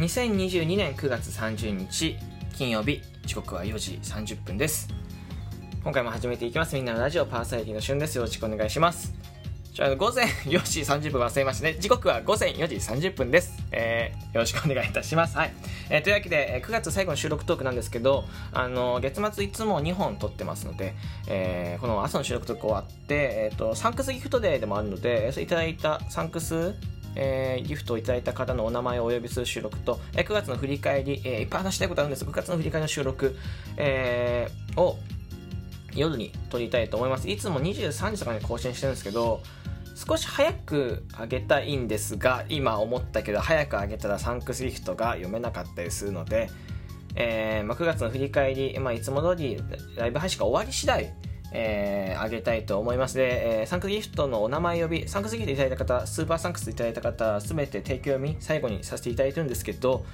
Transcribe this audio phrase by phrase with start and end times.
[0.00, 2.16] 2022年9月30日
[2.54, 4.88] 金曜日時刻は4時30分です。
[5.84, 6.74] 今回も始めていきます。
[6.74, 8.16] みんなのラジオパーソナリティのしゅんです。
[8.16, 9.12] よろしくお願いします。
[9.74, 11.74] じゃあ午前4時30分忘れましたね。
[11.74, 15.36] 時刻は午前4時30分です、えー、よろしくお願いいたします。
[15.36, 15.52] はい、
[15.90, 18.24] えー、というわけで9月最後の収録トークなんですけど
[18.54, 20.94] あの月末いつも2本撮ってますので、
[21.28, 26.74] えー、この朝の収録トーク終わって、えーと、サンクスギフトデーでもあるのでそれいただいたサンクス
[27.16, 33.36] えー、ギフトをいただいた方のお名前をお呼びする収録と、えー、9月の振り返り、えー、いっぱい話したいことあるんです9月の振り返りの収録、
[33.76, 34.98] えー、を
[35.94, 37.28] 夜に撮りたいと思います。
[37.28, 39.42] いつも23時とかに更新してるんですけど、
[39.94, 46.48] 少し早くあげたいんですが、今思ったけど、早くあげたらサンクスギフトが読めなかったりするので、
[47.16, 49.60] えーまあ、9月の振り返り、まあ、いつも通り
[49.96, 51.12] ライブ配信が終わり次第、
[51.52, 53.16] えー、あげたいと思います。
[53.16, 60.04] で、えー、サンクギフトのお名前呼び、サンクスギフトいただいた方、スーパーサンクスいただいた方、すべて提供読み、最後にさせていただいてるんですけど、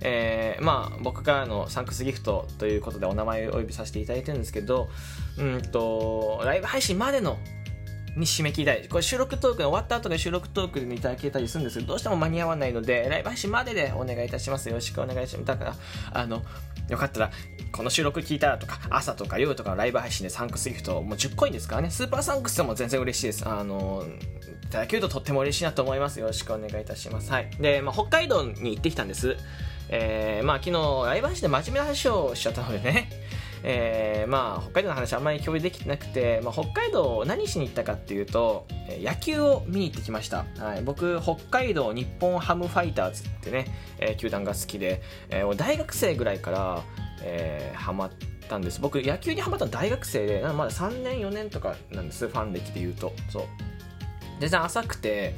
[0.00, 4.88] えー、まあ僕からのサンクスギフトということでお名前をお呼びさせていただいてるんですけど、
[5.38, 7.38] うんと、ライブ配信までの
[8.16, 8.88] に締め切りたい。
[8.88, 14.68] これ収録トークが終わった後で収録トークでいただけたりするんですけど、どうしても間に合わないので、ライブ配信まででお願いいたします。
[14.68, 15.44] よろしくお願いします。
[15.44, 15.76] だから、
[16.12, 16.42] あの、
[16.88, 17.30] よかったら、
[17.72, 23.46] この収録聞いたらとか、朝とか夜とかライブ配信でサンクスギフト、もう10コインですからね、スーパーサンクスでも全然嬉しいです。
[23.46, 24.04] あの、
[24.64, 26.18] いただけるととっても嬉しいなと思います。
[26.18, 27.30] よろしくお願いいたします。
[27.30, 27.50] はい。
[27.60, 29.36] で、まあ、北海道に行ってきたんです。
[29.88, 33.05] えー、まあ昨日ライブ配信で真面目な話をしちゃったのでね、
[33.62, 38.66] えー、まあ北海道の話あんまり共有できてなくて、まあ、北海道何しに行ったかっていうと
[39.00, 43.66] 野球を見に行ってきました、はい、僕北海道日本ハムファイターズってね、
[43.98, 46.82] えー、球団が好きで、えー、大学生ぐらいから、
[47.22, 48.10] えー、ハマっ
[48.48, 48.80] たんです。
[48.80, 52.28] 僕野球にハマったの大学生でまだ3年4年とかなんです。
[52.28, 53.12] ファン歴で言うと。
[53.28, 53.42] そう。
[54.40, 55.34] 全然浅くて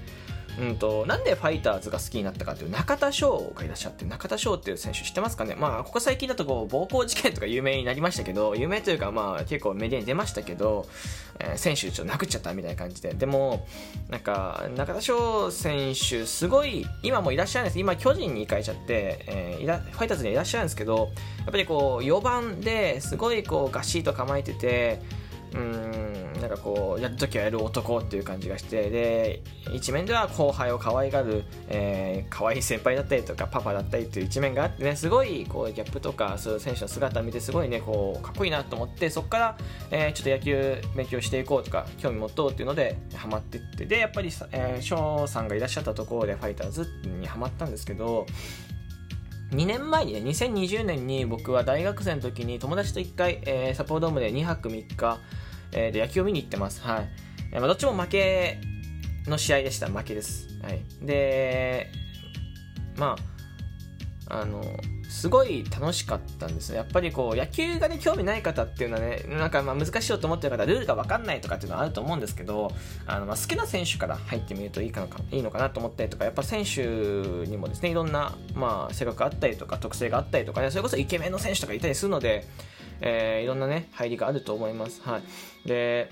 [0.60, 5.54] うんと、なんでファイターズが好きになったかという中田翔がいらっしゃって中田翔っていう選手知ってますかね？
[5.54, 10.88] まあここ最近だとこう暴行事件とか有名になりましたけど有名というかまあ結構メディアに出ましたけど、
[11.38, 13.14] えー、選手ちょっと殴っちゃったみたいな感じで。
[13.14, 13.66] でも
[14.08, 17.78] なんか中田翔選手すごい今もいらっしゃるんです。
[17.78, 25.00] 今巨人に行かれちゃって、えー、ファイターズにいらっしゃるんですけどやっぱりこう4番ですごいこうガシッと構えてて
[25.54, 26.07] うん
[26.40, 39.58] なんかこうやるときはやる男っていう感じがしてで一面では後輩を可愛がる、えー、可愛い先輩だったりとかパパだったりっていう一面があってねすごいこうギャップとかそういう選手の姿を見てすごいねこうかっこいいなと思ってそこから、
[39.90, 46.86] えー、ちょっと野球勉強していこうとか興味持とうっていうのでハマってってでやっぱり、えー、翔さんがいらっしゃったところでファイターズ
[47.20, 48.26] にハマったんですけど
[49.52, 55.18] 2年前にね、2020年に僕は大学生の時に友達と1回、えー、サポードームで2泊3日、
[55.72, 56.80] えー、で野球を見に行ってます。
[56.82, 57.08] はい。
[57.52, 58.60] まあ、どっちも負け
[59.26, 59.88] の試合でした。
[59.88, 60.48] 負けです。
[60.62, 60.80] はい。
[61.00, 61.90] で、
[62.96, 63.16] ま
[64.28, 64.62] あ、あの、
[65.08, 72.70] すごい楽しかったんですやっぱりこう、野球がね、興味ない方っていうのはね、なんかまあ難しいよと思ってる方ルールが分かんないとかっていうのはあると思うんですけど、
[73.06, 76.82] あの、まあ好きな選手から入ってみるといいかないいのかなと思ったりとか、やっぱ選手
[77.48, 82.46] にもですね、いろんな、まあ、性格あったりとか、特性があったりとかね、それこそイケメンの選手とかいたりするので、
[83.00, 85.02] えー、いろんなね、入りがあると思います。
[85.02, 85.68] はい。
[85.68, 86.10] で、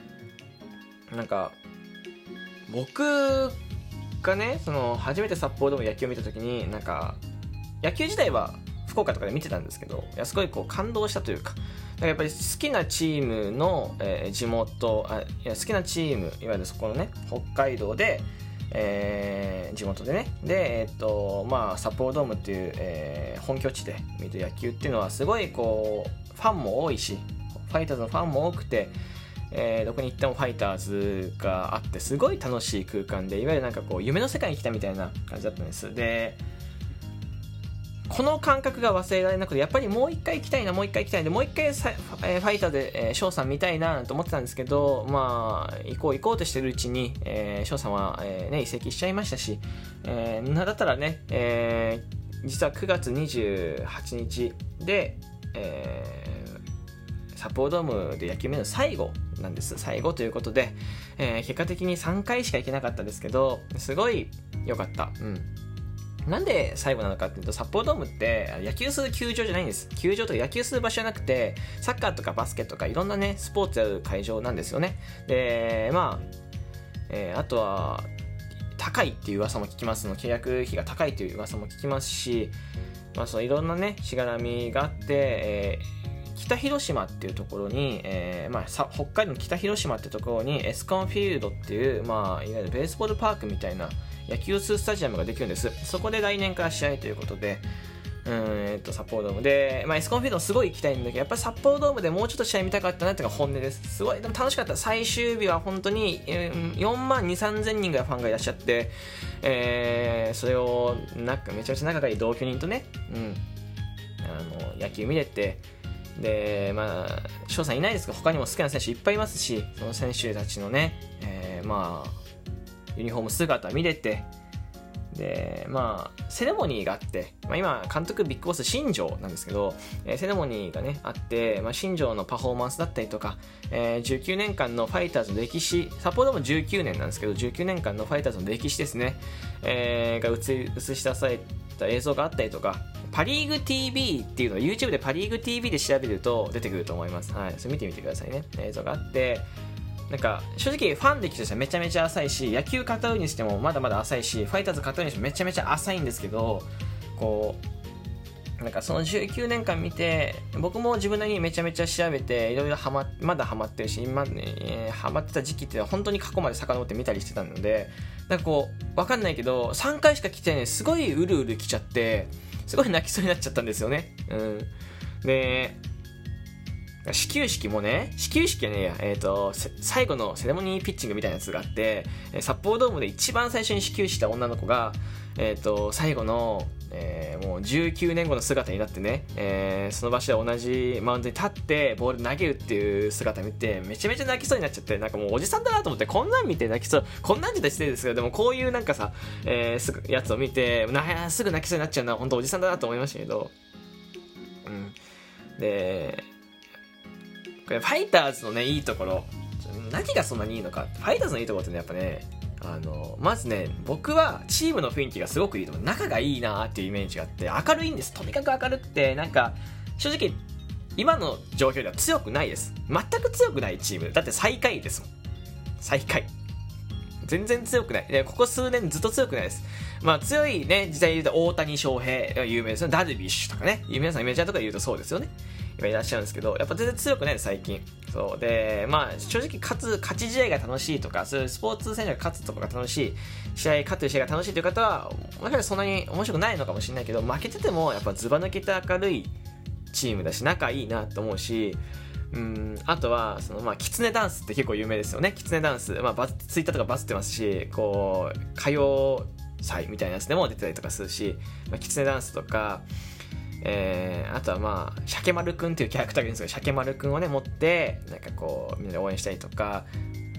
[1.14, 1.52] なんか、
[2.72, 3.50] 僕
[4.22, 7.14] がね、その、初めて札幌でも野球を見た時に、なんか、
[7.82, 8.54] 野球自体は
[8.88, 11.54] 福岡とかで見てたんですけど、いやすごいこう感動したというか、
[12.00, 18.20] やっぱり好きなチームの、えー、地元あいや、好きなチーム、いわゆるそこのね、北海道で、
[18.72, 27.18] えー、地元でね、で、えっ、と、まあ、札幌ドームっていう、えー、本拠地で見る野球っていうのは、すごいこう、ファンも多いし、
[27.68, 28.88] ファイターズのファンも多くて、
[29.50, 35.94] えー、どこに行ってもファイターズがあって、すごい楽しい空間で、いわゆるなんかこう、夢の世界に来たみたいな感じだったんです。
[35.94, 36.36] で、
[38.08, 41.90] この感覚が忘れられなくて、やっぱりもう一回行きたいな、もう一回行きたいで、もう一回さ、
[42.22, 49.58] えー、ファイターで、えー、翔さん見たいなと思ってたんですけど、まあ、行こう行こうとしてるうちに、えー、翔さんは、えー、ね、移籍しちゃいましたし、
[50.04, 55.18] えー、なだったらね、えー、実は9月28日で、
[55.54, 59.74] えー、サポードームで野球目の最後なんです。
[59.76, 60.72] 最後ということで、
[61.18, 64.30] えー、結果的に3回しか行けなかったですけど、すごい
[64.64, 65.10] 良かった。
[65.20, 65.40] うん。
[66.26, 69.88] なんで最後なのかっていうと、札幌ドームって野球する球場じゃないんです。
[69.90, 74.98] 球場とか野球する場所じゃなくて、サッカーとかバスケとかいろんなね、スポーツやる会場なんですよね。
[75.28, 76.36] で、まあ、
[77.10, 78.02] えー、あとは、
[78.76, 82.50] 高いっていう噂も聞きますの契約費が高いという噂も聞きますし、
[83.16, 85.78] まあ、そういろんなねしがらみがあって、え
[86.36, 93.88] 北広島っていうところに、えーまあ、北海道の北広島っていうところにエスコンフィールドっていう、まあ、いわゆるベースボールパークみたいな
[94.28, 95.70] 野球スタジアムができるんです。
[95.84, 97.58] そこで来年から試合ということで
[98.26, 98.32] うん
[98.72, 99.42] えっと札幌ドーム。
[99.42, 103.96] で、まあ、エスコンフィールドすごい行きたいんだけどやっぱり札幌ドームでもうちょっと試合見たかったなっていうのが本音です。
[103.96, 104.76] すごいでも楽しかった。
[104.76, 108.90] 最終日は本当に、えー、4万2 3 0 0人ぐらいファンがいらっしゃって、
[109.42, 112.84] えー、それをなんかめちゃめちゃ仲がいい同居人とね、
[113.14, 113.34] うん、
[114.24, 115.58] あの野球見れて
[116.20, 122.10] でまあ翔さんいないですけど他にも好きな選手いっぱいいますしその選手たちのね、えー、まあ
[122.96, 124.24] ユニフォーム姿見れて
[125.16, 129.74] でまあセレモニーがあって、まあ、今監督ビッグボス新庄なんですけど、
[130.04, 133.38] えー、セレモニーがねあって、まあ、新庄のパフォーマンスだったりとか、
[133.70, 139.16] えー、19年間のファイターズの歴史札幌でも19年なんですけど19年間のファイターズの歴史ですね、
[139.62, 141.40] えー、が映し出され
[141.76, 142.76] た映像があったりとか
[143.12, 147.32] パ・リーグ TV っていうのを YouTube でパ・リーグ TV で調べると出てくると思います。
[147.32, 147.54] はい。
[147.56, 148.44] それ見てみてくださいね。
[148.58, 149.40] 映像があって、
[150.10, 156.62] なんか正直ファン歴としてはめちゃめちゃ浅いし野球語るにしてもまだまだ浅いしファイターズ語るにしてもめちゃめちゃ浅いんですけど
[157.18, 157.56] こ
[158.60, 167.90] うなんかその19年間見て僕も自分なりにめちゃめちゃ調べていろいろままだハマってるし今、ね、ハマってた時期って本当に過去まで遡って見たりしてたので
[168.28, 172.28] なんかこうわかんないけど3回しか来てねすごいうるうる来ちゃって
[172.66, 174.16] すごい泣きそうになっちゃったんですよね。
[174.28, 174.58] うん。
[175.24, 175.76] で
[177.12, 182.04] 始球式もね、始球式はね、えっ、ー、と、最後のセレモニーピッチングみたいなやつがあって、
[182.40, 184.92] 札幌ドームで一番最初に始球した女の子が、
[185.38, 199.12] えっ、ー、と、最後の、えー、もう19年後の姿になってね、えー、その場所で同じマウンドに立ってボール投げるっていう姿見てめちゃめちゃ泣きそうになっちゃってなんかもうおじさんだなと思ってこんなん見て泣きそうこんなんじゃ失礼ですけどでもこういうなんかさ、
[199.44, 203.50] えー、すぐやつを見てなすぐ泣きそうになっちゃうのは本当おじさんだなと思いましたけど
[204.66, 204.94] うん。
[205.58, 206.22] で
[207.66, 209.24] これファイターズのねいいところ
[209.90, 212.20] 何がそんなにいいのかファイターズのいいところってねやっぱね
[212.60, 219.54] あのまずね僕はチームの雰囲気がすごくいいと思う仲がいいなっていうイメージがあって明るいんですとにかく明るくてなんか
[219.98, 220.32] 正直
[220.96, 225.10] 今の状況では強くないです全く強くないチームだって最下位ですもん
[225.80, 226.26] 最下位
[227.26, 228.24] 全然強くない。
[228.24, 229.64] ここ数年ずっと強くないです。
[230.02, 232.92] まあ強いね、時代で言うと大谷翔平が有名ですよね。
[232.92, 233.84] ダルビッシュとかね。
[233.88, 235.28] 皆さんメージャーとか言うとそうですよね。
[235.78, 237.80] 今いらっしゃるんですけど、やっぱ全然強くないです、最近。
[238.16, 238.40] そう。
[238.40, 243.14] で、まあ、正直勝つ、勝ち試合が楽しいとか、そういうスポーツ選手が勝つとかが楽しい、
[243.54, 249.26] 試合、勝ってる試合が楽しいという方は、もしかしたらそんなに面白くないのかもしれないけど、負けてても、やっぱずば抜けて明るい
[249.92, 251.76] チームだし、仲いいなと思うし、
[252.32, 259.26] うんあとはその、まあ、キツネダンスって結構有名ですよねキツネダンス、まあ、バツイッターとかバズってますしこう歌謡
[259.62, 261.36] 祭みたいなやつでも出てたりとかするし、
[261.70, 262.82] まあ、キツネダンスとか
[263.68, 269.86] えー、あとはまあ、シャケマルくんっていうキャラクターがいるんですけど、シャケマルくんをね、持って、なんかこう、みんなで応援したりとか、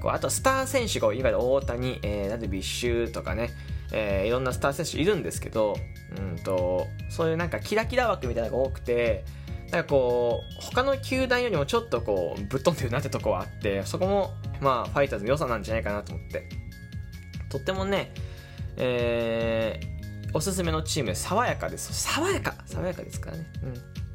[0.02, 3.50] こうあとスター選手がいわゆる大谷、えー、なんだダルビッシュとかね、
[3.92, 5.76] えー、いろんなスター選手いるんですけど、
[6.18, 9.26] うんと、そういうなんかキラキラ枠みたいなのが多くて、
[9.72, 16.48] なんかこう、他の球団よりもちょっとこう、ぶっ飛んでるなってとこはあって、そこも、まあ、ファイターズの良さなんじゃないかなと思って。
[17.50, 18.14] とってもね、
[18.78, 19.97] えー、
[20.34, 21.94] おすすめのチーム爽やかです。
[21.94, 22.56] 爽やか。
[22.66, 23.46] 爽やかですからね。
[23.64, 24.08] うん。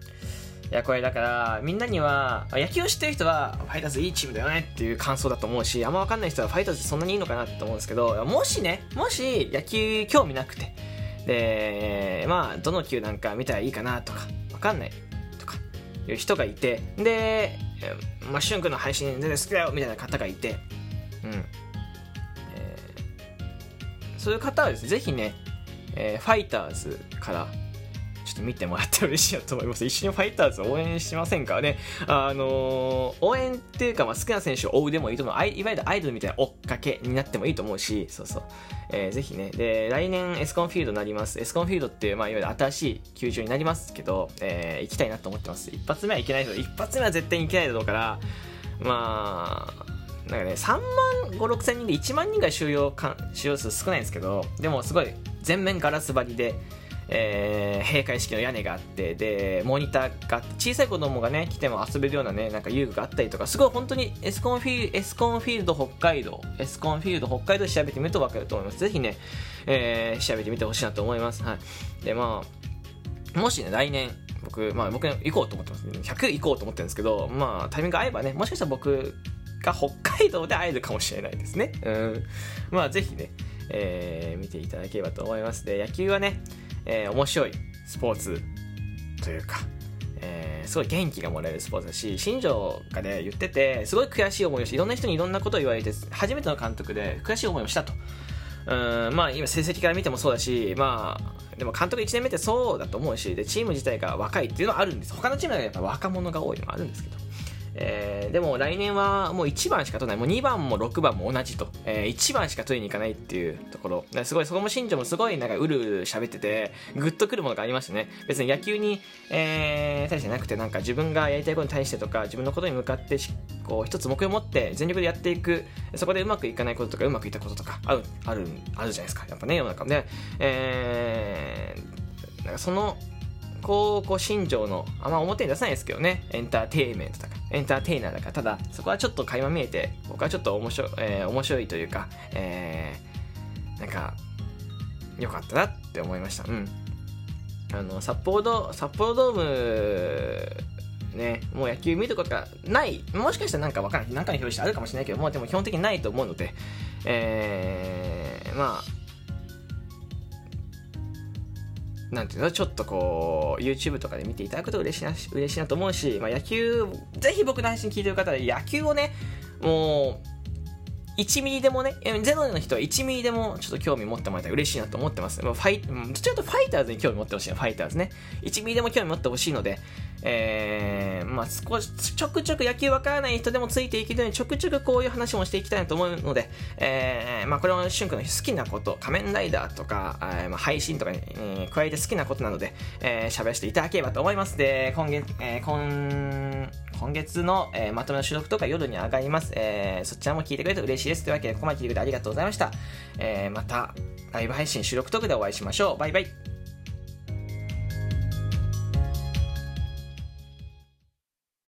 [0.73, 10.75] いやこれだからみんなには野球を知ってる人はファイターズいいチームだよねっていう感想だと思うしあんま分かんない人はファイターズそんなにいいのかなって思うんですけどもしねもし野球興味なくて
[11.27, 14.93] でまあどの球なんか見たらいいかなとか分かんない
[15.39, 15.57] とか
[16.09, 17.59] いう人がいてで
[18.31, 20.57] まあしゅんくんの配信全然好きだよみたいな方がいて
[21.23, 21.33] うん、
[22.57, 25.35] えー、そういう方はですねぜひね
[25.97, 27.49] えー、ファイターズから
[28.25, 29.85] ちょっと見てもらったら嬉しいなと思います。
[29.85, 31.61] 一緒にファイターズ応援しませんか？
[31.61, 31.77] ね。
[32.07, 35.35] あのー、応援っていうか、まあ、好きな選手を追うでもいいと思う。
[35.35, 38.43] いわゆるアイドルみたいな追っかけになってもいいと思うし、そうそう。
[38.91, 39.51] えー、ぜひね。
[39.51, 41.41] で、来年エスコンフィールドになります。
[41.41, 45.71] エスコンフィールドっていう、まあ、いわゆる新しい球場になりますけど、えー、行きたいなと思ってます。
[45.71, 48.21] 一発目はいけないけど、一発目は絶対に行けないだろうから、
[48.81, 50.81] まあ、なんかね、3万
[51.33, 55.09] 5、6千人で1万人が収容か収容数少ないんですけど、でもすごい
[55.43, 56.55] 全面ガラス張りで、
[57.09, 69.17] えー、開閉式の屋根があってでモニターがあって小さい子供がね来ても遊べるようなねなんか遊具があったりとかすごい本当にエスコンフィーエスコンフィールド北海道エスコンフィールド北海道調べてみると分かると思いますぜひね、
[69.67, 71.59] えー、調べてみてほしいなと思いますは
[72.01, 72.43] いでま
[73.35, 74.11] あもしね来年
[74.45, 75.87] 僕、まあ僕、行こうと思ってます。
[75.87, 79.15] 100行こうと思ってるんですけど、まあタイミング合えばね、もしかしたら僕
[79.63, 81.73] が北海道で会えるかもしれないですね。
[81.85, 82.25] うん。
[82.71, 83.31] まあぜひね、
[83.73, 85.65] えー、見ていただければと思います。
[85.65, 86.41] で野球はね、
[86.85, 87.53] えー、面白い
[87.87, 88.41] スポーツ
[89.25, 89.59] というか、
[90.21, 97.93] えー、すごい元気がもらえるスポーツだし新庄がね言っててすごい悔しい思いをしていろんな人にいろんなことを言われて初めての監督で悔しい思いをしたと。
[98.65, 105.15] うんまあ今成績から見てもそうだしまあでも監督1年目ってそうだと思うしでチーム自体が若いっていうのはあるんです。
[105.15, 107.22] 他のチームはやっぱ若者が多いのもあるんですけど。
[107.75, 110.29] えー、でも来年はもう1番しか取らない。
[110.29, 114.05] もう2番も6番も同じと、えー、1番しか取りに行かないっていうところ。
[114.25, 118.09] すごいそこも新庄もすごいなんかうるうる喋っててグッとくるものがありましたね。
[118.29, 119.01] 別に野球に、
[119.31, 123.17] えー、対してなくてなんか自分がやりたいことに対してとか自分のことに向かって
[123.65, 125.65] こう一つ目標を持って全力でやっていく。
[125.95, 129.27] そこでうまくいかないこととかうまくいったこととかあるあるあるじゃないですか。
[129.29, 130.07] やっぱね世の中で、
[130.39, 132.97] えー、なんかその
[133.63, 144.15] こう、こう、新庄の、あんま表に出さないですけどね、エンターテイメントとか、エンターテイナーだから、ただ、そこはちょっと垣間見えて、僕はちょっと面白,、えー、面白いというか、えー、なんか、
[145.19, 146.45] 良かったなって思いました。
[146.45, 146.69] うん。
[147.73, 156.55] あの、札幌ド、札幌ドーム、ね、もう野球見ることがない、もしかしたらなんかわからない、なんかの表紙あるかもしれないけども、でも基本的にないと思うので、
[157.05, 158.92] えー、まあ、
[162.13, 166.87] なんていうの、ちょっとこう、YouTube とかで見ていただくと嬉しいな、嬉しいなと思うし、まあ、野球、
[167.19, 169.13] ぜひ僕の配信聞いてる方で野球をね、
[169.63, 170.32] もう、
[171.17, 175.41] 1ミリでもね、ゼロの人は1ミリでもちょっと興味持ってもらえたら嬉しいなと思ってます。
[175.41, 175.81] ファイ、
[176.15, 178.11] ちょっとファイターズに興味持ってほしいな、ファイターズね。
[178.43, 179.79] 1ミリでも興味持ってほしいので、
[180.23, 194.57] えー、まあ少し、ちょくちょく野球わからない人でもついていけるようにちょくちょくこういう話もしていきたいなと思うので、えー、まあこれはしゅんくんの好きなこと、仮面ライダーとか、えー、まあ配信とかに、えー、加えて好きなことなので、えー、喋らせていただければと思います。
[194.57, 196.71] で、今月、えー、今、
[197.03, 199.53] 今月の、えー、まとめの収録とか夜に上がります。
[199.57, 201.25] えー、そちらも聞いてくれると嬉しいです。
[201.25, 202.71] というわけで、ここまで聞いてくれてありがとうございました。
[203.19, 203.93] えー、また、
[204.31, 205.99] ライブ配信収録トークでお会いしましょう。
[205.99, 206.52] バイバイ。